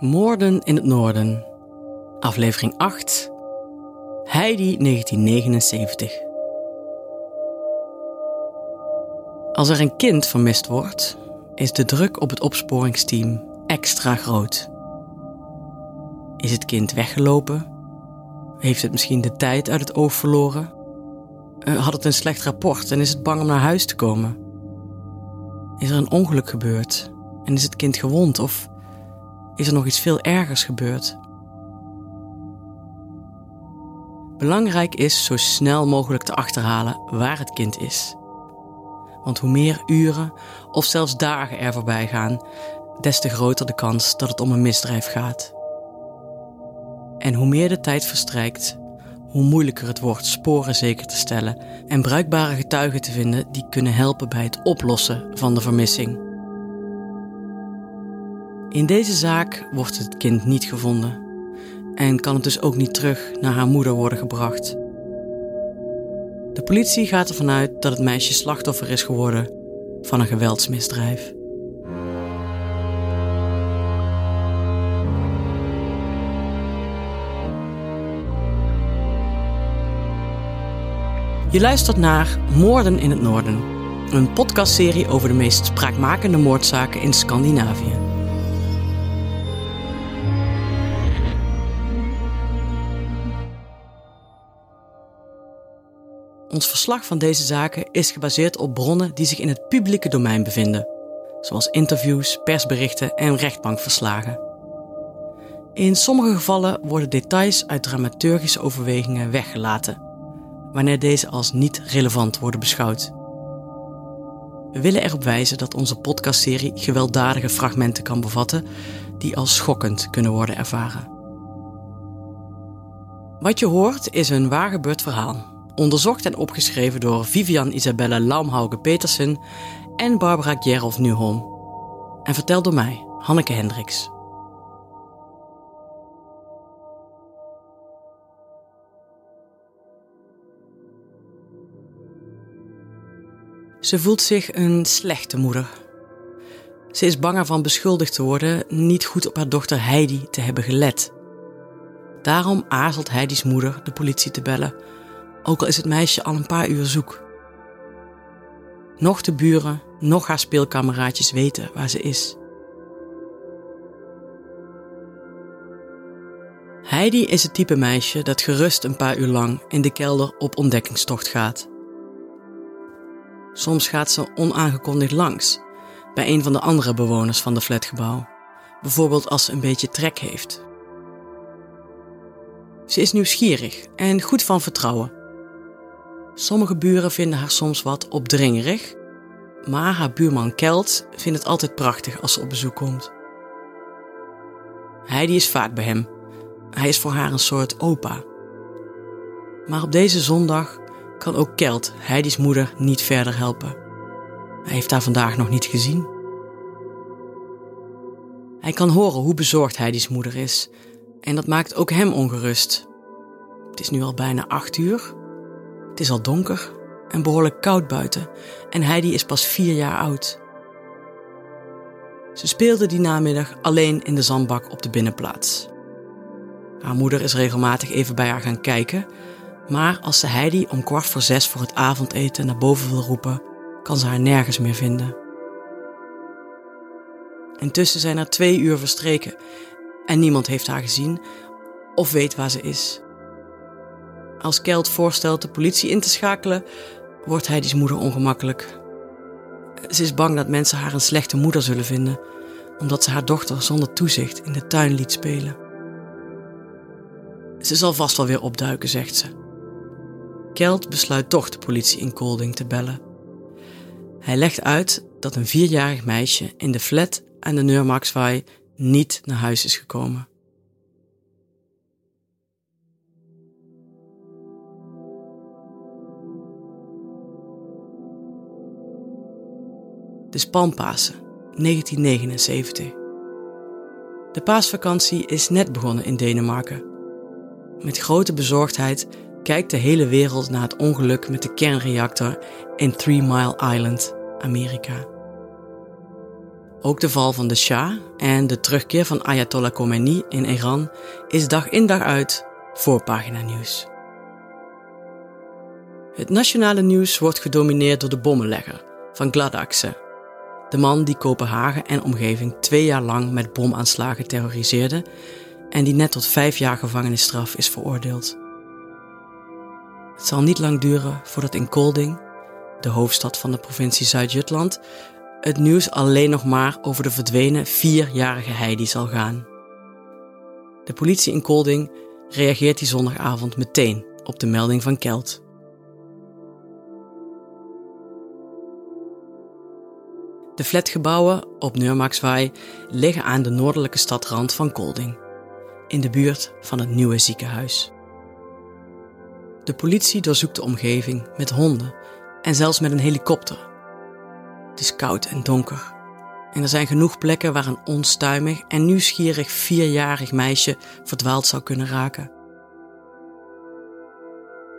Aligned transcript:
Moorden 0.00 0.60
in 0.60 0.74
het 0.74 0.84
Noorden. 0.84 1.44
Aflevering 2.20 2.74
8. 2.76 3.30
Heidi 4.24 4.76
1979. 4.76 6.12
Als 9.52 9.68
er 9.68 9.80
een 9.80 9.96
kind 9.96 10.26
vermist 10.26 10.66
wordt, 10.66 11.18
is 11.54 11.72
de 11.72 11.84
druk 11.84 12.20
op 12.20 12.30
het 12.30 12.40
opsporingsteam 12.40 13.44
extra 13.66 14.14
groot. 14.14 14.70
Is 16.36 16.50
het 16.50 16.64
kind 16.64 16.92
weggelopen? 16.92 17.66
Heeft 18.58 18.82
het 18.82 18.92
misschien 18.92 19.20
de 19.20 19.32
tijd 19.32 19.70
uit 19.70 19.80
het 19.80 19.94
oog 19.94 20.12
verloren? 20.12 20.72
Eh, 21.58 21.84
had 21.84 21.92
het 21.92 22.04
een 22.04 22.12
slecht 22.12 22.42
rapport 22.42 22.90
en 22.90 23.00
is 23.00 23.10
het 23.10 23.22
bang 23.22 23.40
om 23.40 23.46
naar 23.46 23.60
huis 23.60 23.86
te 23.86 23.94
komen? 23.94 24.36
Is 25.78 25.90
er 25.90 25.96
een 25.96 26.10
ongeluk 26.10 26.48
gebeurd 26.48 27.12
en 27.44 27.54
is 27.54 27.62
het 27.62 27.76
kind 27.76 27.96
gewond 27.96 28.38
of 28.38 28.69
is 29.60 29.66
er 29.66 29.72
nog 29.72 29.86
iets 29.86 30.00
veel 30.00 30.20
ergers 30.20 30.64
gebeurd? 30.64 31.18
Belangrijk 34.38 34.94
is 34.94 35.24
zo 35.24 35.36
snel 35.36 35.86
mogelijk 35.86 36.22
te 36.22 36.34
achterhalen 36.34 37.00
waar 37.10 37.38
het 37.38 37.50
kind 37.50 37.78
is. 37.78 38.14
Want 39.24 39.38
hoe 39.38 39.50
meer 39.50 39.82
uren 39.86 40.32
of 40.70 40.84
zelfs 40.84 41.16
dagen 41.16 41.58
er 41.58 41.72
voorbij 41.72 42.06
gaan, 42.06 42.40
des 43.00 43.20
te 43.20 43.28
groter 43.28 43.66
de 43.66 43.74
kans 43.74 44.16
dat 44.16 44.28
het 44.28 44.40
om 44.40 44.52
een 44.52 44.62
misdrijf 44.62 45.06
gaat. 45.06 45.52
En 47.18 47.34
hoe 47.34 47.46
meer 47.46 47.68
de 47.68 47.80
tijd 47.80 48.04
verstrijkt, 48.04 48.78
hoe 49.30 49.42
moeilijker 49.42 49.86
het 49.86 50.00
wordt 50.00 50.26
sporen 50.26 50.74
zeker 50.74 51.06
te 51.06 51.16
stellen 51.16 51.58
en 51.88 52.02
bruikbare 52.02 52.54
getuigen 52.54 53.00
te 53.00 53.12
vinden 53.12 53.44
die 53.52 53.66
kunnen 53.70 53.94
helpen 53.94 54.28
bij 54.28 54.44
het 54.44 54.60
oplossen 54.62 55.30
van 55.34 55.54
de 55.54 55.60
vermissing. 55.60 56.29
In 58.70 58.86
deze 58.86 59.12
zaak 59.12 59.66
wordt 59.72 59.98
het 59.98 60.16
kind 60.16 60.44
niet 60.44 60.64
gevonden 60.64 61.18
en 61.94 62.20
kan 62.20 62.34
het 62.34 62.44
dus 62.44 62.60
ook 62.60 62.76
niet 62.76 62.94
terug 62.94 63.30
naar 63.40 63.52
haar 63.52 63.66
moeder 63.66 63.92
worden 63.92 64.18
gebracht. 64.18 64.76
De 66.52 66.62
politie 66.64 67.06
gaat 67.06 67.28
ervan 67.28 67.50
uit 67.50 67.82
dat 67.82 67.92
het 67.92 68.02
meisje 68.02 68.32
slachtoffer 68.32 68.90
is 68.90 69.02
geworden 69.02 69.50
van 70.02 70.20
een 70.20 70.26
geweldsmisdrijf. 70.26 71.32
Je 81.50 81.60
luistert 81.60 81.96
naar 81.96 82.38
Moorden 82.56 82.98
in 82.98 83.10
het 83.10 83.22
Noorden, 83.22 83.60
een 84.12 84.32
podcastserie 84.32 85.08
over 85.08 85.28
de 85.28 85.34
meest 85.34 85.66
spraakmakende 85.66 86.38
moordzaken 86.38 87.00
in 87.00 87.12
Scandinavië. 87.12 88.09
Ons 96.50 96.66
verslag 96.66 97.04
van 97.04 97.18
deze 97.18 97.42
zaken 97.42 97.88
is 97.90 98.10
gebaseerd 98.10 98.56
op 98.56 98.74
bronnen 98.74 99.14
die 99.14 99.26
zich 99.26 99.38
in 99.38 99.48
het 99.48 99.68
publieke 99.68 100.08
domein 100.08 100.42
bevinden, 100.42 100.86
zoals 101.40 101.66
interviews, 101.66 102.40
persberichten 102.44 103.14
en 103.14 103.36
rechtbankverslagen. 103.36 104.40
In 105.72 105.96
sommige 105.96 106.34
gevallen 106.34 106.78
worden 106.82 107.10
details 107.10 107.66
uit 107.66 107.82
dramaturgische 107.82 108.60
overwegingen 108.60 109.30
weggelaten, 109.30 110.02
wanneer 110.72 110.98
deze 110.98 111.28
als 111.28 111.52
niet 111.52 111.82
relevant 111.86 112.38
worden 112.38 112.60
beschouwd. 112.60 113.12
We 114.72 114.80
willen 114.80 115.02
erop 115.02 115.24
wijzen 115.24 115.58
dat 115.58 115.74
onze 115.74 115.96
podcastserie 115.96 116.72
gewelddadige 116.74 117.48
fragmenten 117.48 118.04
kan 118.04 118.20
bevatten 118.20 118.66
die 119.18 119.36
als 119.36 119.54
schokkend 119.54 120.10
kunnen 120.10 120.32
worden 120.32 120.56
ervaren. 120.56 121.08
Wat 123.40 123.58
je 123.58 123.66
hoort 123.66 124.12
is 124.12 124.28
een 124.28 124.48
waargebeurd 124.48 125.02
verhaal 125.02 125.49
onderzocht 125.80 126.26
en 126.26 126.36
opgeschreven 126.36 127.00
door 127.00 127.24
Vivian 127.24 127.72
Isabelle 127.72 128.20
Laumhauge-Petersen 128.20 129.38
en 129.96 130.18
Barbara 130.18 130.56
Gerolf 130.58 130.98
Nuholm. 130.98 131.58
En 132.22 132.34
verteld 132.34 132.64
door 132.64 132.74
mij, 132.74 133.04
Hanneke 133.18 133.52
Hendricks. 133.52 134.10
Ze 143.80 143.98
voelt 143.98 144.20
zich 144.20 144.54
een 144.54 144.84
slechte 144.84 145.36
moeder. 145.36 145.68
Ze 146.90 147.06
is 147.06 147.18
bang 147.18 147.38
ervan 147.38 147.62
beschuldigd 147.62 148.14
te 148.14 148.22
worden 148.22 148.64
niet 148.68 149.04
goed 149.04 149.26
op 149.26 149.36
haar 149.36 149.48
dochter 149.48 149.84
Heidi 149.84 150.26
te 150.30 150.40
hebben 150.40 150.64
gelet. 150.64 151.12
Daarom 152.22 152.64
aarzelt 152.68 153.10
Heidi's 153.10 153.42
moeder 153.42 153.80
de 153.84 153.92
politie 153.92 154.30
te 154.30 154.42
bellen 154.42 154.74
ook 155.42 155.60
al 155.60 155.66
is 155.66 155.76
het 155.76 155.86
meisje 155.86 156.22
al 156.22 156.34
een 156.34 156.46
paar 156.46 156.68
uur 156.68 156.86
zoek. 156.86 157.22
Nog 158.96 159.20
de 159.20 159.32
buren, 159.32 159.82
nog 159.98 160.26
haar 160.26 160.38
speelkameraadjes 160.38 161.32
weten 161.32 161.70
waar 161.74 161.88
ze 161.88 162.00
is. 162.00 162.36
Heidi 166.82 167.24
is 167.24 167.42
het 167.42 167.54
type 167.54 167.76
meisje 167.76 168.22
dat 168.22 168.42
gerust 168.42 168.84
een 168.84 168.96
paar 168.96 169.16
uur 169.16 169.26
lang 169.26 169.62
in 169.68 169.80
de 169.80 169.92
kelder 169.92 170.34
op 170.38 170.58
ontdekkingstocht 170.58 171.28
gaat. 171.28 171.68
Soms 173.52 173.88
gaat 173.88 174.10
ze 174.10 174.26
onaangekondigd 174.34 175.12
langs 175.12 175.60
bij 176.14 176.28
een 176.28 176.42
van 176.42 176.52
de 176.52 176.60
andere 176.60 176.94
bewoners 176.94 177.40
van 177.40 177.54
de 177.54 177.60
flatgebouw, 177.60 178.28
bijvoorbeeld 178.82 179.28
als 179.28 179.44
ze 179.44 179.52
een 179.52 179.60
beetje 179.60 179.88
trek 179.88 180.18
heeft. 180.18 180.64
Ze 182.86 183.00
is 183.00 183.12
nieuwsgierig 183.12 183.86
en 183.96 184.22
goed 184.22 184.42
van 184.42 184.60
vertrouwen 184.60 185.19
Sommige 186.34 186.76
buren 186.76 187.10
vinden 187.10 187.38
haar 187.38 187.50
soms 187.50 187.82
wat 187.82 188.08
opdringerig, 188.08 188.94
maar 189.68 189.92
haar 189.92 190.12
buurman 190.12 190.54
Kelt 190.54 191.06
vindt 191.16 191.38
het 191.38 191.48
altijd 191.48 191.74
prachtig 191.74 192.22
als 192.22 192.32
ze 192.32 192.40
op 192.40 192.48
bezoek 192.48 192.74
komt. 192.74 193.12
Heidi 195.04 195.34
is 195.34 195.48
vaak 195.48 195.74
bij 195.74 195.84
hem. 195.84 196.08
Hij 196.70 196.88
is 196.88 196.98
voor 196.98 197.10
haar 197.10 197.32
een 197.32 197.38
soort 197.38 197.80
opa. 197.80 198.22
Maar 199.66 199.82
op 199.82 199.92
deze 199.92 200.20
zondag 200.20 200.78
kan 201.18 201.34
ook 201.34 201.56
Kelt 201.56 201.92
Heidi's 201.96 202.36
moeder 202.36 202.72
niet 202.78 203.02
verder 203.02 203.38
helpen. 203.38 203.76
Hij 204.62 204.72
heeft 204.72 204.90
haar 204.90 205.02
vandaag 205.02 205.36
nog 205.36 205.50
niet 205.50 205.64
gezien. 205.64 206.06
Hij 208.60 208.72
kan 208.72 208.88
horen 208.88 209.20
hoe 209.20 209.34
bezorgd 209.34 209.76
Heidi's 209.76 210.08
moeder 210.08 210.36
is 210.36 210.70
en 211.20 211.34
dat 211.34 211.46
maakt 211.46 211.74
ook 211.74 211.90
hem 211.90 212.12
ongerust. 212.12 212.86
Het 213.70 213.80
is 213.80 213.90
nu 213.90 214.02
al 214.02 214.14
bijna 214.14 214.48
acht 214.48 214.76
uur 214.76 215.14
het 216.00 216.08
is 216.08 216.14
al 216.14 216.22
donker 216.22 216.70
en 217.08 217.22
behoorlijk 217.22 217.60
koud 217.60 217.88
buiten 217.88 218.28
en 218.70 218.82
Heidi 218.82 219.14
is 219.14 219.24
pas 219.24 219.46
vier 219.46 219.74
jaar 219.74 219.98
oud. 219.98 220.40
Ze 222.34 222.46
speelde 222.46 222.86
die 222.86 223.00
namiddag 223.00 223.54
alleen 223.62 224.02
in 224.02 224.14
de 224.14 224.22
zandbak 224.22 224.72
op 224.72 224.82
de 224.82 224.90
binnenplaats. 224.90 225.68
Haar 226.80 226.94
moeder 226.94 227.20
is 227.20 227.34
regelmatig 227.34 227.90
even 227.90 228.14
bij 228.14 228.28
haar 228.28 228.40
gaan 228.40 228.60
kijken, 228.60 229.06
maar 229.68 229.98
als 230.00 230.20
ze 230.20 230.26
Heidi 230.26 230.66
om 230.70 230.82
kwart 230.82 231.06
voor 231.06 231.22
zes 231.22 231.48
voor 231.48 231.60
het 231.60 231.74
avondeten 231.74 232.46
naar 232.46 232.58
boven 232.58 232.90
wil 232.90 233.02
roepen, 233.02 233.42
kan 233.82 233.96
ze 233.96 234.06
haar 234.06 234.20
nergens 234.20 234.58
meer 234.58 234.74
vinden. 234.74 235.16
Intussen 237.58 238.00
zijn 238.00 238.18
er 238.18 238.28
twee 238.28 238.58
uur 238.58 238.78
verstreken 238.78 239.34
en 240.06 240.18
niemand 240.18 240.46
heeft 240.46 240.66
haar 240.66 240.80
gezien 240.80 241.20
of 241.94 242.12
weet 242.12 242.34
waar 242.34 242.50
ze 242.50 242.60
is. 242.60 243.00
Als 244.40 244.60
Kelt 244.60 244.88
voorstelt 244.88 245.42
de 245.42 245.48
politie 245.48 245.90
in 245.90 246.00
te 246.00 246.08
schakelen, 246.08 246.64
wordt 247.24 247.46
Heidi's 247.46 247.74
moeder 247.74 247.96
ongemakkelijk. 247.96 248.78
Ze 249.88 250.02
is 250.02 250.14
bang 250.14 250.36
dat 250.36 250.48
mensen 250.48 250.78
haar 250.78 250.92
een 250.92 251.00
slechte 251.00 251.36
moeder 251.36 251.62
zullen 251.62 251.84
vinden, 251.84 252.20
omdat 252.78 253.04
ze 253.04 253.10
haar 253.10 253.24
dochter 253.24 253.62
zonder 253.62 253.92
toezicht 253.92 254.44
in 254.44 254.52
de 254.52 254.66
tuin 254.66 254.94
liet 254.94 255.12
spelen. 255.12 255.56
Ze 257.60 257.76
zal 257.76 257.92
vast 257.92 258.16
wel 258.16 258.26
weer 258.26 258.40
opduiken, 258.42 258.88
zegt 258.88 259.16
ze. 259.16 259.26
Kelt 260.52 260.88
besluit 260.88 261.30
toch 261.30 261.48
de 261.48 261.58
politie 261.58 262.00
in 262.00 262.12
Colding 262.12 262.56
te 262.56 262.66
bellen. 262.66 263.00
Hij 264.20 264.36
legt 264.36 264.62
uit 264.62 265.04
dat 265.20 265.36
een 265.36 265.46
vierjarig 265.46 266.04
meisje 266.04 266.52
in 266.56 266.72
de 266.72 266.80
flat 266.80 267.22
aan 267.40 267.54
de 267.54 267.62
Neurmaxwaai 267.62 268.44
niet 268.76 269.20
naar 269.24 269.36
huis 269.36 269.64
is 269.64 269.76
gekomen. 269.76 270.29
Is 280.40 280.50
Palmpasen, 280.50 281.14
1979. 281.54 282.92
De 284.32 284.40
paasvakantie 284.44 285.26
is 285.26 285.48
net 285.48 285.72
begonnen 285.72 286.04
in 286.04 286.16
Denemarken. 286.16 286.82
Met 287.80 287.98
grote 287.98 288.32
bezorgdheid 288.32 289.06
kijkt 289.42 289.70
de 289.70 289.76
hele 289.76 290.06
wereld 290.06 290.50
naar 290.50 290.62
het 290.62 290.76
ongeluk 290.76 291.28
met 291.28 291.42
de 291.42 291.54
kernreactor 291.54 292.38
in 292.76 292.96
Three 292.96 293.22
Mile 293.22 293.56
Island, 293.74 294.14
Amerika. 294.38 295.06
Ook 296.80 297.00
de 297.00 297.08
val 297.08 297.32
van 297.32 297.48
de 297.48 297.54
Shah 297.54 297.92
en 298.16 298.46
de 298.46 298.60
terugkeer 298.60 299.04
van 299.04 299.22
Ayatollah 299.22 299.72
Khomeini 299.72 300.22
in 300.28 300.44
Iran 300.44 300.90
is 301.28 301.48
dag 301.48 301.68
in 301.68 301.86
dag 301.86 302.00
uit 302.00 302.46
voorpagina 302.74 303.42
nieuws. 303.42 303.86
Het 306.14 306.30
nationale 306.30 306.82
nieuws 306.82 307.18
wordt 307.18 307.40
gedomineerd 307.40 308.00
door 308.00 308.10
de 308.10 308.18
bommenlegger 308.18 308.84
van 309.12 309.32
Gladakse, 309.32 310.08
de 310.70 310.78
man 310.78 311.04
die 311.04 311.16
Kopenhagen 311.16 311.86
en 311.86 312.02
omgeving 312.02 312.54
twee 312.60 312.84
jaar 312.84 313.02
lang 313.02 313.32
met 313.32 313.52
bomaanslagen 313.52 314.26
terroriseerde 314.26 315.04
en 315.70 315.84
die 315.84 315.94
net 315.94 316.12
tot 316.12 316.26
vijf 316.26 316.56
jaar 316.56 316.76
gevangenisstraf 316.76 317.54
is 317.54 317.68
veroordeeld. 317.68 318.36
Het 320.16 320.26
zal 320.26 320.42
niet 320.42 320.58
lang 320.58 320.80
duren 320.80 321.20
voordat 321.24 321.54
in 321.54 321.68
Kolding, 321.68 322.20
de 322.80 322.88
hoofdstad 322.88 323.38
van 323.38 323.50
de 323.50 323.58
provincie 323.58 324.06
Zuid-Jutland, 324.06 324.80
het 325.40 325.58
nieuws 325.58 325.90
alleen 325.90 326.30
nog 326.30 326.44
maar 326.44 326.78
over 326.82 327.02
de 327.02 327.10
verdwenen 327.10 327.66
vierjarige 327.66 328.52
Heidi 328.52 328.86
zal 328.86 329.06
gaan. 329.06 329.46
De 330.84 330.92
politie 330.92 331.32
in 331.32 331.42
Kolding 331.42 331.90
reageert 332.28 332.78
die 332.78 332.88
zondagavond 332.88 333.56
meteen 333.56 334.04
op 334.24 334.38
de 334.38 334.46
melding 334.46 334.82
van 334.82 334.98
Kelt. 334.98 335.42
De 340.60 340.66
flatgebouwen 340.66 341.44
op 341.58 341.76
Neurmaxwaai 341.76 342.52
liggen 342.90 343.24
aan 343.24 343.42
de 343.42 343.50
noordelijke 343.50 343.98
stadrand 343.98 344.52
van 344.52 344.72
Kolding, 344.72 345.18
in 345.88 346.00
de 346.00 346.10
buurt 346.10 346.52
van 346.60 346.78
het 346.78 346.88
nieuwe 346.88 347.18
ziekenhuis. 347.18 347.90
De 349.64 349.74
politie 349.74 350.20
doorzoekt 350.20 350.56
de 350.56 350.62
omgeving 350.62 351.28
met 351.36 351.50
honden 351.50 351.94
en 352.42 352.54
zelfs 352.54 352.80
met 352.80 352.92
een 352.92 352.98
helikopter. 352.98 353.68
Het 354.70 354.80
is 354.80 354.96
koud 354.96 355.24
en 355.24 355.42
donker. 355.42 355.94
En 356.52 356.62
er 356.62 356.68
zijn 356.68 356.86
genoeg 356.86 357.18
plekken 357.18 357.52
waar 357.52 357.66
een 357.66 357.84
onstuimig 357.84 358.60
en 358.68 358.84
nieuwsgierig 358.84 359.50
vierjarig 359.50 360.32
meisje 360.32 360.76
verdwaald 361.04 361.46
zou 361.46 361.62
kunnen 361.62 361.86
raken. 361.86 362.32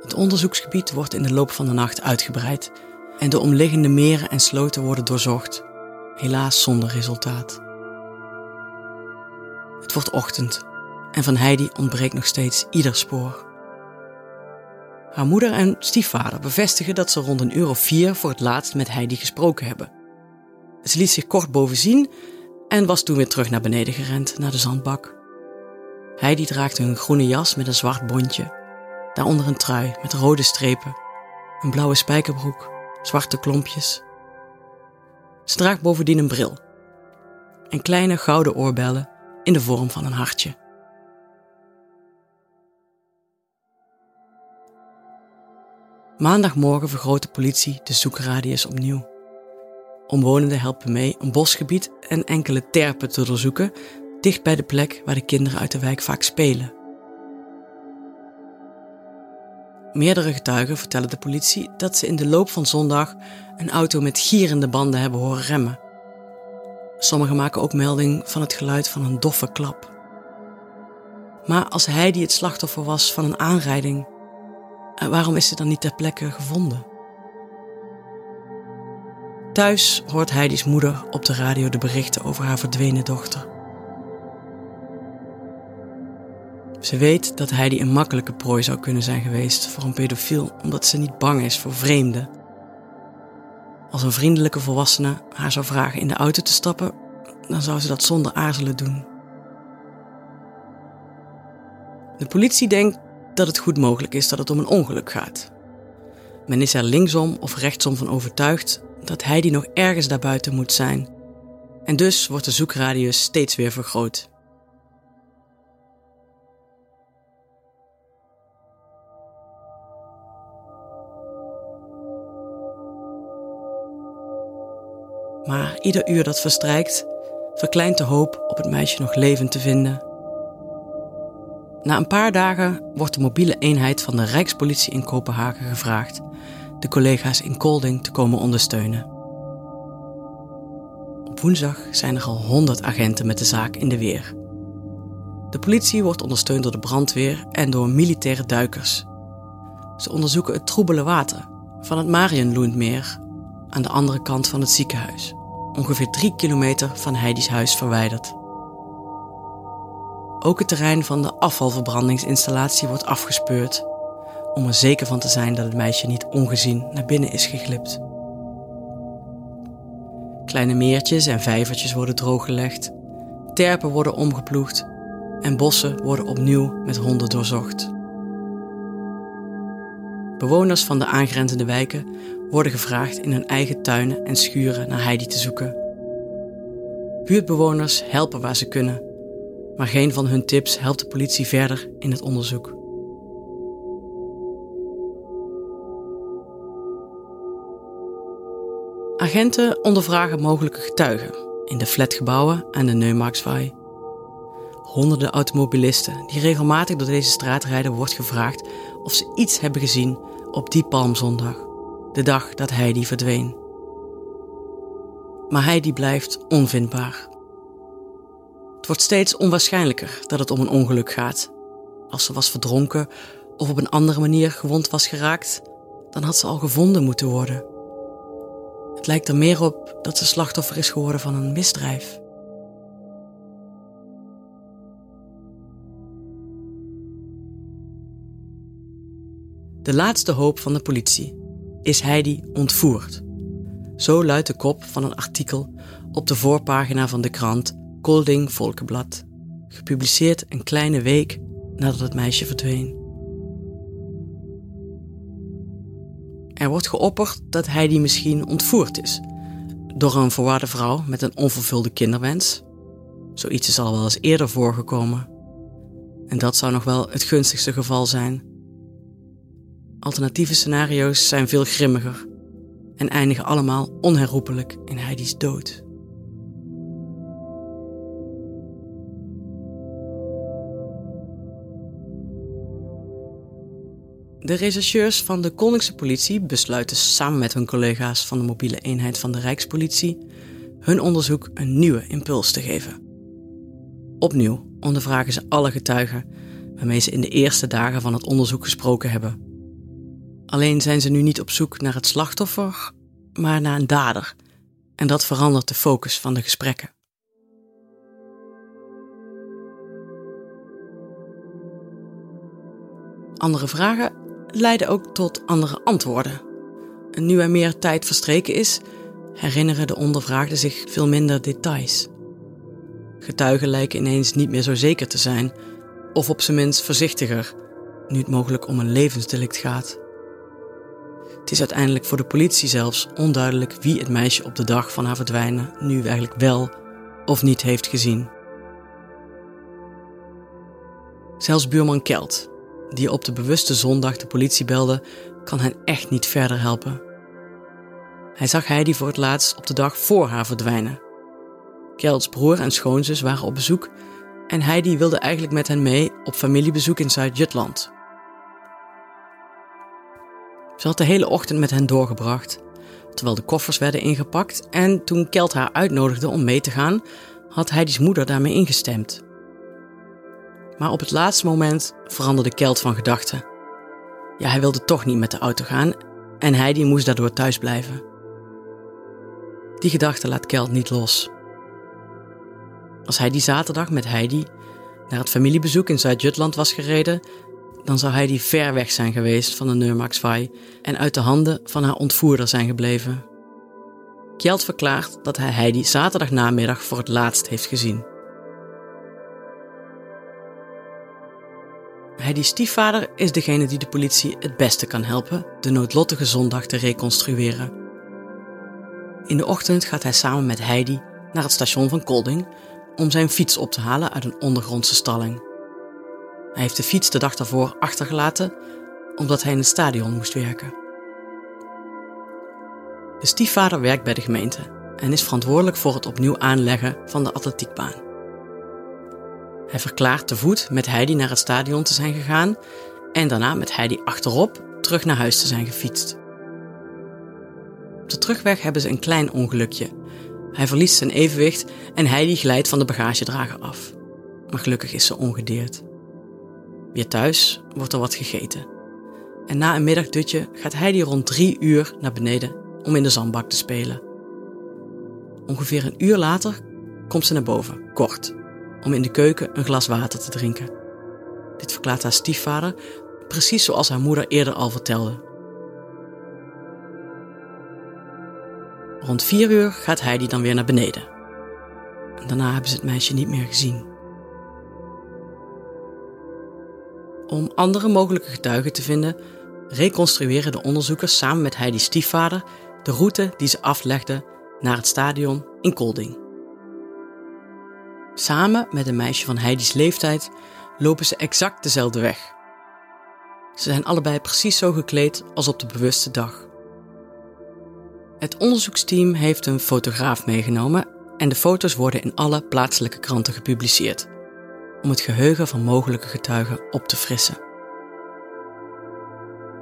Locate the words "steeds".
12.25-12.65, 113.21-113.55, 219.01-219.37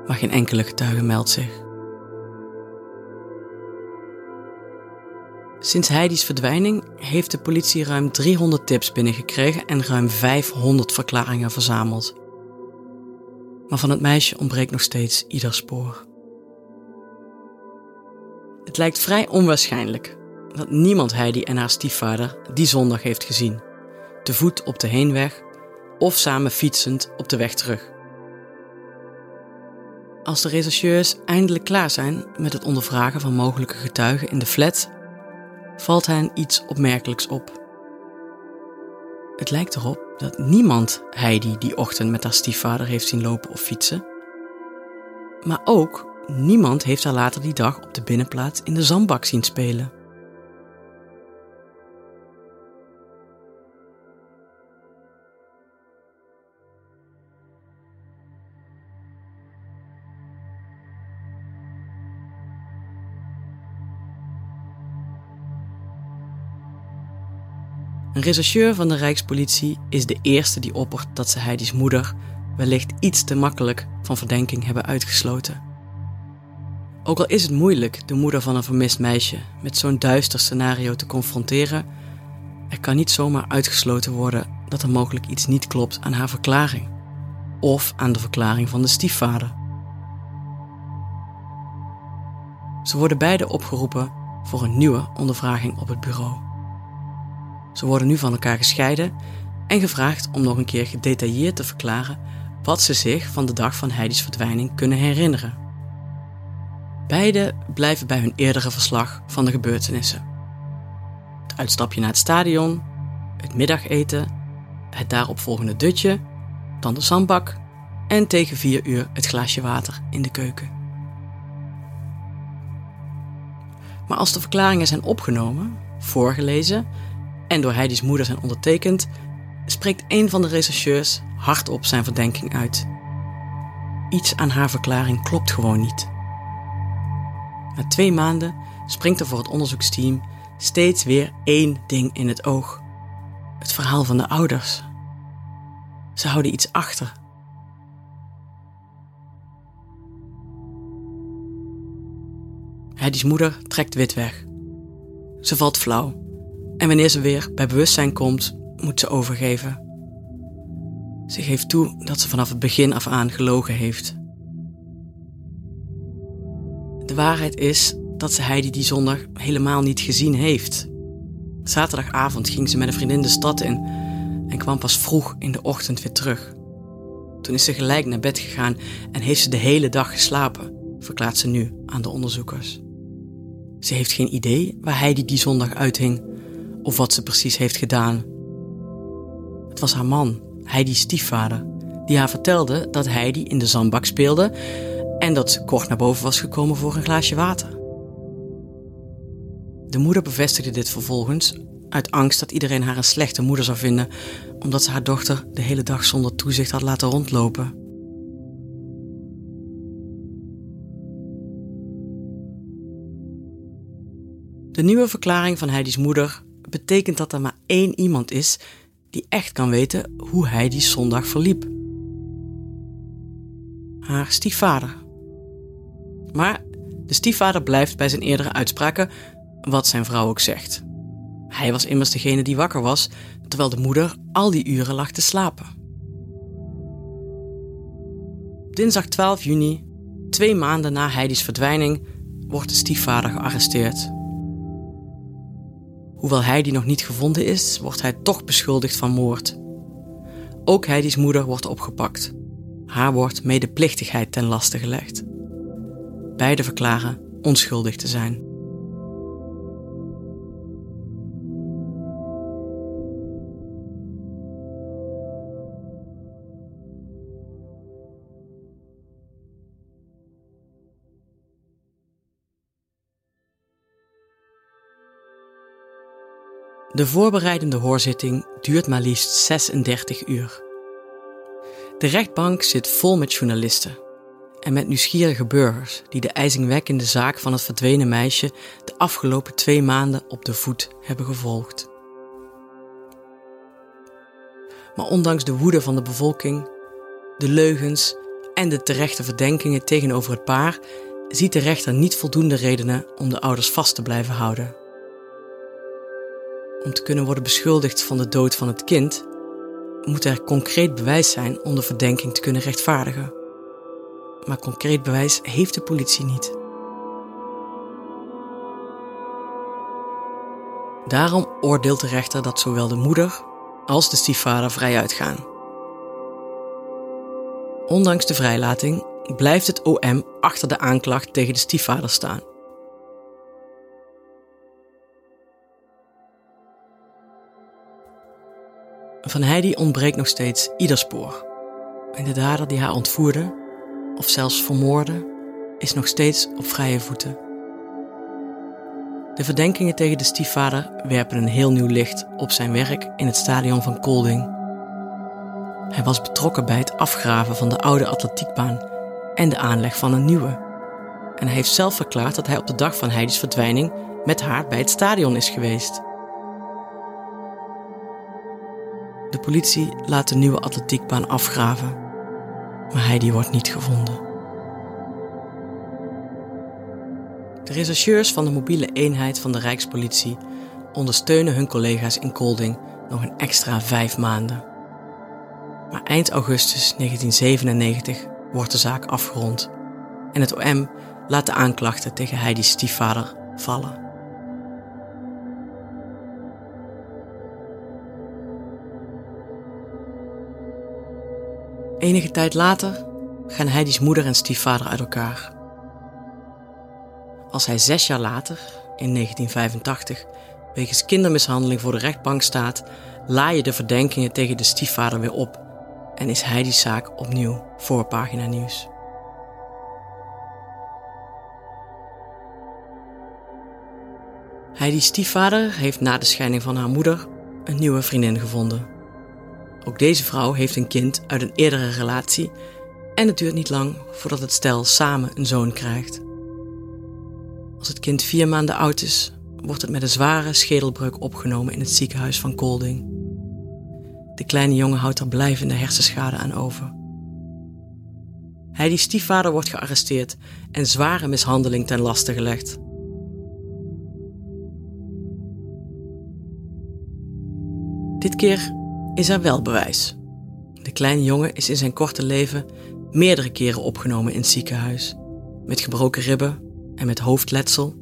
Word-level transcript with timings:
Maar 0.08 0.18
geen 0.18 0.32
enkele 0.32 0.64
getuige 0.64 1.04
meldt 1.04 1.30
zich. 1.30 1.68
Sinds 5.60 5.88
Heidi's 5.88 6.24
verdwijning 6.24 6.84
heeft 6.96 7.32
de 7.32 7.38
politie 7.38 7.84
ruim 7.84 8.12
300 8.12 8.68
tips 8.68 8.92
binnengekregen 8.92 9.66
en 9.66 9.84
ruim 9.84 10.10
500 10.10 10.92
verklaringen 10.92 11.52
verzameld. 11.52 12.14
Maar 13.68 13.80
van 13.80 13.90
het 13.90 14.02
meisje 14.02 14.38
ontbreekt 14.38 14.72
nog 14.72 14.82
steeds 14.82 15.26
ieder 15.28 15.54
spoor. 15.54 16.06
Het 18.64 18.78
lijkt 18.78 19.00
vrij 19.00 19.28
onwaarschijnlijk 19.28 20.18
dat 20.56 20.70
niemand 20.70 21.14
Heidi 21.14 21.42
en 21.44 21.58
haar 21.58 21.70
stiefvader 21.70 22.38
die 22.54 22.66
zondag 22.66 23.04
heeft 23.04 23.24
gezien. 23.24 23.69
Te 24.30 24.36
voet 24.36 24.64
op 24.64 24.80
de 24.80 24.88
heenweg 24.88 25.42
of 25.98 26.14
samen 26.14 26.52
fietsend 26.52 27.12
op 27.18 27.30
de 27.30 27.38
weg 27.38 27.54
terug. 27.54 27.92
Als 30.24 30.42
de 30.42 30.50
rechercheurs 30.50 31.16
eindelijk 31.26 31.64
klaar 31.64 31.90
zijn 31.90 32.26
met 32.38 32.54
het 32.54 32.64
ondervragen 32.64 33.22
van 33.22 33.34
mogelijke 33.34 33.74
getuigen 33.74 34.30
in 34.30 34.40
de 34.40 34.46
flat, 34.46 34.90
valt 35.78 36.06
hen 36.06 36.32
iets 36.34 36.64
opmerkelijks 36.68 37.28
op. 37.28 37.52
Het 39.36 39.52
lijkt 39.52 39.76
erop 39.76 40.14
dat 40.18 40.38
niemand 40.38 41.04
Heidi 41.10 41.56
die 41.58 41.78
ochtend 41.78 42.10
met 42.10 42.24
haar 42.24 42.34
stiefvader 42.34 42.86
heeft 42.86 43.08
zien 43.08 43.22
lopen 43.22 43.50
of 43.50 43.60
fietsen. 43.60 44.06
Maar 45.46 45.62
ook 45.64 46.06
niemand 46.28 46.84
heeft 46.84 47.04
haar 47.04 47.14
later 47.14 47.42
die 47.42 47.54
dag 47.54 47.82
op 47.82 47.94
de 47.94 48.04
binnenplaats 48.04 48.62
in 48.64 48.74
de 48.74 48.84
zandbak 48.84 49.26
zien 49.26 49.44
spelen. 49.44 49.99
Rechercheur 68.30 68.76
van 68.76 68.88
de 68.88 68.96
Rijkspolitie 68.96 69.78
is 69.90 70.06
de 70.06 70.18
eerste 70.22 70.60
die 70.60 70.74
oppert 70.74 71.08
dat 71.14 71.30
ze 71.30 71.40
Heidi's 71.40 71.72
moeder 71.72 72.14
wellicht 72.58 72.94
iets 73.00 73.24
te 73.24 73.36
makkelijk 73.36 73.88
van 74.02 74.18
verdenking 74.18 74.66
hebben 74.66 74.86
uitgesloten. 74.86 75.62
Ook 77.04 77.20
al 77.20 77.26
is 77.26 77.42
het 77.42 77.52
moeilijk 77.52 78.08
de 78.08 78.14
moeder 78.14 78.42
van 78.42 78.56
een 78.56 78.64
vermist 78.64 79.00
meisje 79.00 79.38
met 79.62 79.78
zo'n 79.78 80.00
duister 80.00 80.40
scenario 80.40 80.96
te 80.96 81.06
confronteren, 81.06 81.86
er 82.70 82.80
kan 82.80 82.96
niet 82.96 83.12
zomaar 83.12 83.46
uitgesloten 83.48 84.12
worden 84.12 84.48
dat 84.68 84.82
er 84.82 84.90
mogelijk 84.90 85.28
iets 85.28 85.46
niet 85.46 85.68
klopt 85.68 86.00
aan 86.02 86.14
haar 86.14 86.30
verklaring 86.30 86.88
of 87.60 87.94
aan 87.96 88.12
de 88.12 88.20
verklaring 88.20 88.70
van 88.70 88.82
de 88.82 88.88
stiefvader. 88.88 89.54
Ze 92.84 92.98
worden 92.98 93.18
beide 93.18 93.50
opgeroepen 93.50 94.12
voor 94.44 94.64
een 94.64 94.78
nieuwe 94.78 95.08
ondervraging 95.18 95.78
op 95.78 95.88
het 95.88 96.00
bureau. 96.00 96.49
Ze 97.74 97.86
worden 97.86 98.08
nu 98.08 98.18
van 98.18 98.32
elkaar 98.32 98.58
gescheiden 98.58 99.14
en 99.68 99.80
gevraagd 99.80 100.30
om 100.32 100.42
nog 100.42 100.58
een 100.58 100.66
keer 100.66 100.88
gedetailleerd 100.88 101.56
te 101.56 101.64
verklaren 101.64 102.20
wat 102.64 102.82
ze 102.82 102.94
zich 102.94 103.28
van 103.28 103.46
de 103.46 103.54
dag 103.54 103.76
van 103.76 103.92
Heidi's 103.92 104.22
verdwijning 104.22 104.76
kunnen 104.76 104.98
herinneren. 104.98 105.58
Beide 107.08 107.54
blijven 107.74 108.08
bij 108.08 108.20
hun 108.20 108.34
eerdere 108.36 108.72
verslag 108.72 109.22
van 109.28 109.46
de 109.46 109.52
gebeurtenissen. 109.52 110.26
Het 111.48 111.58
uitstapje 111.58 112.00
naar 112.00 112.10
het 112.10 112.18
stadion, 112.18 112.82
het 113.38 113.54
middageten, 113.54 114.28
het 114.90 115.10
daaropvolgende 115.10 115.76
dutje, 115.76 116.20
dan 116.80 116.94
de 116.94 117.02
zandbak 117.02 117.56
en 118.08 118.28
tegen 118.28 118.58
vier 118.58 118.86
uur 118.86 119.08
het 119.14 119.26
glaasje 119.26 119.62
water 119.62 120.02
in 120.10 120.22
de 120.22 120.32
keuken. 120.32 120.70
Maar 124.08 124.18
als 124.18 124.34
de 124.34 124.40
verklaringen 124.40 124.88
zijn 124.88 125.04
opgenomen, 125.04 125.78
voorgelezen 126.00 126.86
en 127.50 127.62
door 127.62 127.74
Heidi's 127.74 128.02
moeder 128.02 128.26
zijn 128.26 128.42
ondertekend, 128.42 129.08
spreekt 129.66 130.04
een 130.08 130.30
van 130.30 130.42
de 130.42 130.48
rechercheurs 130.48 131.22
hardop 131.38 131.86
zijn 131.86 132.04
verdenking 132.04 132.56
uit. 132.56 132.88
Iets 134.10 134.36
aan 134.36 134.50
haar 134.50 134.70
verklaring 134.70 135.24
klopt 135.24 135.52
gewoon 135.52 135.80
niet. 135.80 136.10
Na 137.76 137.88
twee 137.88 138.12
maanden 138.12 138.56
springt 138.86 139.20
er 139.20 139.26
voor 139.26 139.38
het 139.38 139.48
onderzoeksteam 139.48 140.22
steeds 140.58 141.04
weer 141.04 141.32
één 141.44 141.78
ding 141.88 142.10
in 142.14 142.28
het 142.28 142.46
oog: 142.46 142.82
het 143.60 143.74
verhaal 143.74 144.04
van 144.04 144.18
de 144.18 144.30
ouders. 144.30 144.84
Ze 146.14 146.28
houden 146.28 146.54
iets 146.54 146.72
achter. 146.72 147.12
Heidi's 152.96 153.24
moeder 153.24 153.58
trekt 153.68 153.96
wit 153.96 154.14
weg. 154.14 154.46
Ze 155.42 155.56
valt 155.56 155.78
flauw 155.78 156.29
en 156.80 156.88
wanneer 156.88 157.10
ze 157.10 157.22
weer 157.22 157.52
bij 157.56 157.68
bewustzijn 157.68 158.14
komt, 158.14 158.58
moet 158.76 159.00
ze 159.00 159.08
overgeven. 159.08 159.84
Ze 161.28 161.42
geeft 161.42 161.70
toe 161.70 162.04
dat 162.06 162.20
ze 162.20 162.30
vanaf 162.30 162.50
het 162.50 162.60
begin 162.60 162.94
af 162.94 163.08
aan 163.08 163.32
gelogen 163.32 163.74
heeft. 163.74 164.16
De 167.06 167.14
waarheid 167.16 167.56
is 167.56 167.96
dat 168.18 168.34
ze 168.34 168.42
Heidi 168.42 168.70
die 168.70 168.84
zondag 168.84 169.26
helemaal 169.34 169.82
niet 169.82 170.00
gezien 170.00 170.34
heeft. 170.34 170.90
Zaterdagavond 171.64 172.50
ging 172.50 172.70
ze 172.70 172.78
met 172.78 172.88
een 172.88 172.94
vriendin 172.94 173.22
de 173.22 173.28
stad 173.28 173.62
in 173.62 173.86
en 174.48 174.58
kwam 174.58 174.78
pas 174.78 174.98
vroeg 174.98 175.36
in 175.40 175.52
de 175.52 175.62
ochtend 175.62 176.02
weer 176.02 176.14
terug. 176.14 176.54
Toen 177.42 177.54
is 177.54 177.64
ze 177.64 177.74
gelijk 177.74 178.06
naar 178.06 178.20
bed 178.20 178.40
gegaan 178.40 178.78
en 179.12 179.22
heeft 179.22 179.42
ze 179.42 179.50
de 179.50 179.58
hele 179.58 179.90
dag 179.90 180.12
geslapen, 180.12 180.74
verklaart 181.00 181.38
ze 181.38 181.48
nu 181.48 181.74
aan 181.86 182.02
de 182.02 182.10
onderzoekers. 182.10 182.82
Ze 183.80 183.94
heeft 183.94 184.12
geen 184.12 184.36
idee 184.36 184.78
waar 184.82 185.00
Heidi 185.00 185.26
die 185.26 185.38
zondag 185.38 185.76
uithing 185.76 186.29
of 186.90 186.98
wat 186.98 187.14
ze 187.14 187.24
precies 187.24 187.58
heeft 187.58 187.78
gedaan. 187.78 188.16
Het 189.70 189.80
was 189.80 189.94
haar 189.94 190.06
man, 190.06 190.42
Heidi's 190.64 191.00
stiefvader, 191.00 191.66
die 192.06 192.18
haar 192.18 192.30
vertelde 192.30 192.88
dat 192.92 193.08
Heidi 193.08 193.44
in 193.44 193.60
de 193.60 193.66
zandbak 193.66 194.06
speelde 194.06 194.52
en 195.20 195.34
dat 195.34 195.52
ze 195.52 195.64
kort 195.64 195.88
naar 195.88 195.98
boven 195.98 196.24
was 196.24 196.40
gekomen 196.40 196.76
voor 196.76 196.96
een 196.96 197.04
glaasje 197.04 197.36
water. 197.36 197.70
De 199.88 199.98
moeder 199.98 200.22
bevestigde 200.22 200.72
dit 200.72 200.90
vervolgens 200.90 201.60
uit 201.90 202.12
angst 202.12 202.40
dat 202.40 202.52
iedereen 202.52 202.84
haar 202.84 202.98
een 202.98 203.04
slechte 203.04 203.42
moeder 203.42 203.66
zou 203.66 203.78
vinden, 203.78 204.08
omdat 204.60 204.84
ze 204.84 204.92
haar 204.92 205.04
dochter 205.04 205.46
de 205.54 205.62
hele 205.62 205.84
dag 205.84 206.04
zonder 206.04 206.36
toezicht 206.36 206.72
had 206.72 206.82
laten 206.82 207.10
rondlopen. 207.10 207.74
De 214.72 214.84
nieuwe 214.84 215.08
verklaring 215.08 215.60
van 215.60 215.70
Heidi's 215.70 215.98
moeder 215.98 216.48
betekent 216.70 217.18
dat 217.18 217.34
er 217.34 217.42
maar 217.42 217.56
één 217.66 218.00
iemand 218.00 218.32
is 218.32 218.60
die 219.10 219.26
echt 219.30 219.52
kan 219.52 219.70
weten 219.70 220.14
hoe 220.18 220.48
hij 220.48 220.70
die 220.70 220.82
zondag 220.82 221.28
verliep. 221.28 221.66
Haar 224.00 224.32
stiefvader. 224.32 224.96
Maar 226.32 226.64
de 227.06 227.14
stiefvader 227.14 227.64
blijft 227.64 227.98
bij 227.98 228.10
zijn 228.10 228.22
eerdere 228.22 228.54
uitspraken, 228.54 229.10
wat 229.62 229.88
zijn 229.88 230.06
vrouw 230.06 230.28
ook 230.28 230.40
zegt. 230.40 230.84
Hij 231.48 231.72
was 231.72 231.86
immers 231.86 232.12
degene 232.12 232.42
die 232.42 232.56
wakker 232.56 232.82
was, 232.82 233.10
terwijl 233.48 233.70
de 233.70 233.80
moeder 233.80 234.16
al 234.32 234.52
die 234.52 234.68
uren 234.68 234.96
lag 234.96 235.12
te 235.12 235.22
slapen. 235.22 235.66
Dinsdag 238.72 239.06
12 239.06 239.44
juni, 239.44 239.84
twee 240.30 240.56
maanden 240.56 240.94
na 240.94 241.10
Heidi's 241.10 241.42
verdwijning, 241.42 242.08
wordt 242.48 242.70
de 242.70 242.76
stiefvader 242.76 243.30
gearresteerd. 243.30 244.19
Hoewel 246.20 246.44
Heidi 246.44 246.72
nog 246.72 246.86
niet 246.86 247.02
gevonden 247.02 247.46
is, 247.46 247.80
wordt 247.80 248.02
hij 248.02 248.14
toch 248.14 248.44
beschuldigd 248.44 248.96
van 248.96 249.12
moord. 249.12 249.60
Ook 250.66 250.86
Heidi's 250.86 251.16
moeder 251.16 251.46
wordt 251.46 251.66
opgepakt. 251.66 252.34
Haar 252.86 253.14
wordt 253.14 253.44
medeplichtigheid 253.44 254.32
ten 254.32 254.46
laste 254.46 254.78
gelegd. 254.78 255.24
Beide 256.36 256.64
verklaren 256.64 257.20
onschuldig 257.42 257.96
te 257.96 258.08
zijn. 258.08 258.49
De 276.92 277.08
voorbereidende 277.08 277.78
hoorzitting 277.78 278.46
duurt 278.62 278.88
maar 278.88 279.02
liefst 279.02 279.30
36 279.30 280.28
uur. 280.28 280.64
De 281.98 282.08
rechtbank 282.08 282.62
zit 282.62 282.88
vol 282.88 283.18
met 283.18 283.34
journalisten 283.34 283.98
en 284.60 284.74
met 284.74 284.88
nieuwsgierige 284.88 285.46
burgers 285.46 286.02
die 286.10 286.22
de 286.22 286.30
ijzingwekkende 286.30 287.04
zaak 287.04 287.40
van 287.40 287.52
het 287.52 287.62
verdwenen 287.62 288.10
meisje 288.10 288.52
de 288.86 288.94
afgelopen 288.98 289.56
twee 289.56 289.82
maanden 289.82 290.22
op 290.28 290.46
de 290.46 290.54
voet 290.54 290.90
hebben 291.02 291.26
gevolgd. 291.26 291.88
Maar 294.96 295.06
ondanks 295.06 295.44
de 295.44 295.58
woede 295.58 295.82
van 295.82 295.96
de 295.96 296.02
bevolking, 296.02 296.70
de 297.38 297.50
leugens 297.50 298.16
en 298.54 298.70
de 298.70 298.84
terechte 298.84 299.24
verdenkingen 299.24 299.86
tegenover 299.86 300.32
het 300.32 300.46
paar, 300.46 300.80
ziet 301.28 301.54
de 301.54 301.60
rechter 301.60 301.94
niet 301.94 302.16
voldoende 302.16 302.56
redenen 302.56 303.06
om 303.18 303.30
de 303.30 303.42
ouders 303.42 303.72
vast 303.72 303.96
te 303.96 304.02
blijven 304.02 304.34
houden. 304.34 304.88
Om 306.84 306.94
te 306.94 307.04
kunnen 307.04 307.26
worden 307.26 307.44
beschuldigd 307.44 308.04
van 308.04 308.18
de 308.18 308.28
dood 308.28 308.56
van 308.56 308.68
het 308.68 308.84
kind, 308.84 309.26
moet 310.02 310.26
er 310.26 310.44
concreet 310.44 310.96
bewijs 310.96 311.32
zijn 311.32 311.64
om 311.64 311.76
de 311.76 311.82
verdenking 311.82 312.34
te 312.34 312.42
kunnen 312.42 312.62
rechtvaardigen. 312.62 313.34
Maar 314.46 314.60
concreet 314.60 315.04
bewijs 315.04 315.40
heeft 315.44 315.74
de 315.74 315.82
politie 315.82 316.26
niet. 316.26 316.58
Daarom 321.08 321.48
oordeelt 321.62 322.00
de 322.00 322.08
rechter 322.08 322.42
dat 322.42 322.60
zowel 322.60 322.88
de 322.88 322.96
moeder 322.96 323.42
als 323.86 324.10
de 324.10 324.16
stiefvader 324.16 324.72
vrij 324.72 324.98
uitgaan. 324.98 325.46
Ondanks 327.88 328.26
de 328.26 328.34
vrijlating 328.34 329.06
blijft 329.36 329.68
het 329.68 329.82
OM 329.82 330.26
achter 330.40 330.68
de 330.68 330.80
aanklacht 330.80 331.34
tegen 331.34 331.54
de 331.54 331.60
stiefvader 331.60 332.10
staan. 332.10 332.49
Van 339.30 339.44
Heidi 339.44 339.74
ontbreekt 339.74 340.18
nog 340.18 340.28
steeds 340.28 340.70
ieder 340.78 340.98
spoor. 340.98 341.46
En 342.14 342.24
de 342.24 342.32
dader 342.32 342.68
die 342.68 342.80
haar 342.80 342.92
ontvoerde, 342.92 343.54
of 344.16 344.30
zelfs 344.30 344.64
vermoordde, 344.64 345.26
is 345.78 345.94
nog 345.94 346.08
steeds 346.08 346.48
op 346.58 346.66
vrije 346.66 347.00
voeten. 347.00 347.38
De 349.36 349.44
verdenkingen 349.44 349.96
tegen 349.96 350.18
de 350.18 350.24
stiefvader 350.24 350.92
werpen 351.08 351.38
een 351.38 351.48
heel 351.48 351.72
nieuw 351.72 351.86
licht 351.86 352.26
op 352.38 352.52
zijn 352.52 352.72
werk 352.72 353.08
in 353.16 353.26
het 353.26 353.36
stadion 353.36 353.84
van 353.84 354.00
Kolding. 354.00 354.58
Hij 355.90 356.04
was 356.04 356.22
betrokken 356.22 356.66
bij 356.66 356.78
het 356.78 356.98
afgraven 356.98 357.56
van 357.56 357.70
de 357.70 357.78
oude 357.78 358.08
atletiekbaan 358.08 358.80
en 359.36 359.50
de 359.50 359.58
aanleg 359.58 359.98
van 359.98 360.14
een 360.14 360.26
nieuwe. 360.26 360.60
En 361.36 361.46
hij 361.46 361.56
heeft 361.56 361.72
zelf 361.72 361.96
verklaard 361.96 362.36
dat 362.36 362.48
hij 362.48 362.58
op 362.58 362.68
de 362.68 362.76
dag 362.76 362.98
van 362.98 363.10
Heidi's 363.10 363.40
verdwijning 363.40 363.92
met 364.26 364.42
haar 364.42 364.68
bij 364.68 364.78
het 364.78 364.90
stadion 364.90 365.36
is 365.36 365.50
geweest. 365.50 366.08
De 369.30 369.40
politie 369.40 369.90
laat 370.06 370.28
de 370.28 370.36
nieuwe 370.36 370.60
atletiekbaan 370.60 371.28
afgraven, 371.28 371.98
maar 372.94 373.08
Heidi 373.08 373.32
wordt 373.32 373.52
niet 373.52 373.68
gevonden. 373.68 374.20
De 377.64 377.74
rechercheurs 377.74 378.34
van 378.34 378.46
de 378.46 378.52
mobiele 378.52 378.90
eenheid 378.94 379.40
van 379.40 379.52
de 379.52 379.60
Rijkspolitie 379.60 380.38
ondersteunen 380.94 381.56
hun 381.56 381.68
collega's 381.68 382.18
in 382.18 382.32
Kolding 382.32 382.78
nog 383.10 383.24
een 383.24 383.38
extra 383.38 383.82
vijf 383.82 384.18
maanden. 384.18 384.64
Maar 385.92 386.04
eind 386.04 386.30
augustus 386.30 386.94
1997 386.98 388.26
wordt 388.52 388.72
de 388.72 388.78
zaak 388.78 389.06
afgerond 389.06 389.70
en 390.34 390.42
het 390.42 390.56
OM 390.56 390.90
laat 391.28 391.46
de 391.46 391.54
aanklachten 391.54 392.14
tegen 392.14 392.38
Heidi's 392.38 392.70
stiefvader 392.70 393.36
vallen. 393.56 394.09
Enige 402.00 402.32
tijd 402.32 402.54
later 402.54 403.06
gaan 403.48 403.68
Heidi's 403.68 404.00
moeder 404.00 404.26
en 404.26 404.36
stiefvader 404.36 404.88
uit 404.88 405.00
elkaar. 405.00 405.52
Als 407.52 407.66
hij 407.66 407.78
zes 407.78 408.08
jaar 408.08 408.20
later, 408.20 408.60
in 408.96 409.14
1985, 409.14 410.26
wegens 410.74 411.06
kindermishandeling 411.06 411.82
voor 411.82 411.92
de 411.92 411.98
rechtbank 411.98 412.42
staat, 412.42 412.84
je 413.54 413.64
de 413.64 413.74
verdenkingen 413.74 414.32
tegen 414.32 414.58
de 414.58 414.64
stiefvader 414.64 415.20
weer 415.20 415.32
op 415.32 415.60
en 416.16 416.30
is 416.30 416.42
Heidi's 416.42 416.80
zaak 416.80 417.20
opnieuw 417.20 417.66
voorpagina 417.78 418.46
nieuws. 418.46 418.88
Heidi's 424.74 425.06
stiefvader 425.06 425.74
heeft 425.74 426.02
na 426.02 426.18
de 426.18 426.26
scheiding 426.26 426.64
van 426.64 426.76
haar 426.76 426.90
moeder 426.90 427.28
een 427.64 427.80
nieuwe 427.80 428.02
vriendin 428.02 428.40
gevonden. 428.40 428.99
Ook 429.84 430.00
deze 430.00 430.24
vrouw 430.24 430.54
heeft 430.54 430.76
een 430.76 430.88
kind 430.88 431.22
uit 431.28 431.42
een 431.42 431.52
eerdere 431.56 431.90
relatie 431.90 432.52
en 433.16 433.28
het 433.28 433.38
duurt 433.38 433.54
niet 433.54 433.70
lang 433.70 433.96
voordat 434.12 434.40
het 434.40 434.52
stel 434.52 434.84
samen 434.84 435.32
een 435.34 435.46
zoon 435.46 435.74
krijgt. 435.74 436.22
Als 437.80 437.88
het 437.88 438.00
kind 438.00 438.24
vier 438.24 438.48
maanden 438.48 438.76
oud 438.76 439.02
is, 439.02 439.34
wordt 439.56 439.82
het 439.82 439.92
met 439.92 440.02
een 440.02 440.10
zware 440.10 440.54
schedelbreuk 440.54 441.22
opgenomen 441.22 441.74
in 441.74 441.80
het 441.80 441.90
ziekenhuis 441.90 442.40
van 442.40 442.56
Kolding. 442.56 443.06
De 444.36 444.46
kleine 444.46 444.76
jongen 444.76 444.98
houdt 444.98 445.20
er 445.20 445.28
blijvende 445.28 445.74
hersenschade 445.74 446.36
aan 446.36 446.54
over. 446.54 446.94
Hij 448.72 448.90
die 448.90 448.98
stiefvader 448.98 449.52
wordt 449.52 449.70
gearresteerd 449.70 450.38
en 450.72 450.88
zware 450.88 451.28
mishandeling 451.28 451.88
ten 451.88 452.00
laste 452.00 452.34
gelegd. 452.34 452.78
Dit 458.20 458.36
keer 458.36 458.74
is 459.14 459.30
er 459.30 459.42
wel 459.42 459.62
bewijs. 459.62 460.18
De 460.74 460.92
kleine 460.92 461.24
jongen 461.24 461.54
is 461.54 461.70
in 461.70 461.78
zijn 461.78 461.94
korte 461.94 462.24
leven 462.24 462.66
meerdere 463.12 463.50
keren 463.50 463.84
opgenomen 463.84 464.34
in 464.34 464.40
het 464.40 464.48
ziekenhuis, 464.48 465.16
met 465.66 465.80
gebroken 465.80 466.22
ribben 466.22 466.62
en 466.96 467.06
met 467.06 467.20
hoofdletsel. 467.20 467.94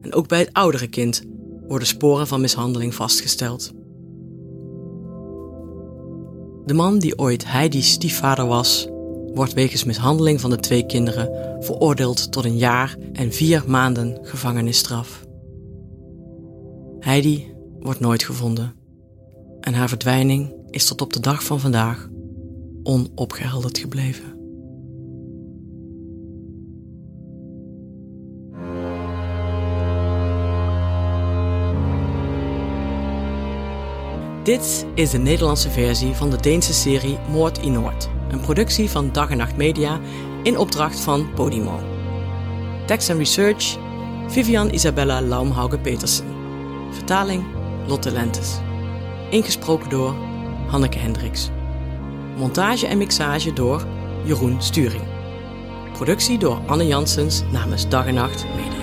En 0.00 0.14
ook 0.14 0.28
bij 0.28 0.38
het 0.38 0.52
oudere 0.52 0.86
kind 0.86 1.22
worden 1.66 1.88
sporen 1.88 2.26
van 2.26 2.40
mishandeling 2.40 2.94
vastgesteld. 2.94 3.72
De 6.64 6.74
man 6.74 6.98
die 6.98 7.18
ooit 7.18 7.50
Heidi's 7.50 7.90
stiefvader 7.90 8.46
was, 8.46 8.88
wordt 9.34 9.52
wegens 9.52 9.84
mishandeling 9.84 10.40
van 10.40 10.50
de 10.50 10.56
twee 10.56 10.86
kinderen 10.86 11.56
veroordeeld 11.64 12.32
tot 12.32 12.44
een 12.44 12.56
jaar 12.56 12.96
en 13.12 13.32
vier 13.32 13.64
maanden 13.66 14.18
gevangenisstraf. 14.22 15.26
Heidi 16.98 17.52
wordt 17.80 18.00
nooit 18.00 18.24
gevonden 18.24 18.77
en 19.68 19.74
haar 19.74 19.88
verdwijning 19.88 20.52
is 20.70 20.86
tot 20.86 21.00
op 21.00 21.12
de 21.12 21.20
dag 21.20 21.42
van 21.42 21.60
vandaag 21.60 22.08
onopgehelderd 22.82 23.78
gebleven. 23.78 24.36
Dit 34.42 34.86
is 34.94 35.10
de 35.10 35.18
Nederlandse 35.18 35.70
versie 35.70 36.12
van 36.12 36.30
de 36.30 36.40
Deense 36.40 36.72
serie 36.74 37.18
Moord 37.30 37.58
in 37.58 37.72
Noord, 37.72 38.08
een 38.30 38.40
productie 38.40 38.90
van 38.90 39.12
Dag 39.12 39.30
en 39.30 39.36
Nacht 39.36 39.56
Media 39.56 40.00
in 40.42 40.58
opdracht 40.58 41.00
van 41.00 41.32
Podimo. 41.34 41.80
Text 42.86 43.08
en 43.08 43.18
research 43.18 43.76
Vivian 44.28 44.70
Isabella 44.70 45.22
Laumhauge-Petersen. 45.22 46.26
Vertaling 46.90 47.44
Lotte 47.86 48.10
Lentes. 48.10 48.58
Ingesproken 49.30 49.90
door 49.90 50.14
Hanneke 50.66 50.98
Hendricks. 50.98 51.50
Montage 52.36 52.86
en 52.86 52.98
mixage 52.98 53.52
door 53.52 53.86
Jeroen 54.24 54.62
Sturing. 54.62 55.02
Productie 55.92 56.38
door 56.38 56.60
Anne 56.66 56.86
Janssens 56.86 57.42
namens 57.52 57.88
Dag 57.88 58.06
en 58.06 58.14
Nacht 58.14 58.44
Media. 58.56 58.77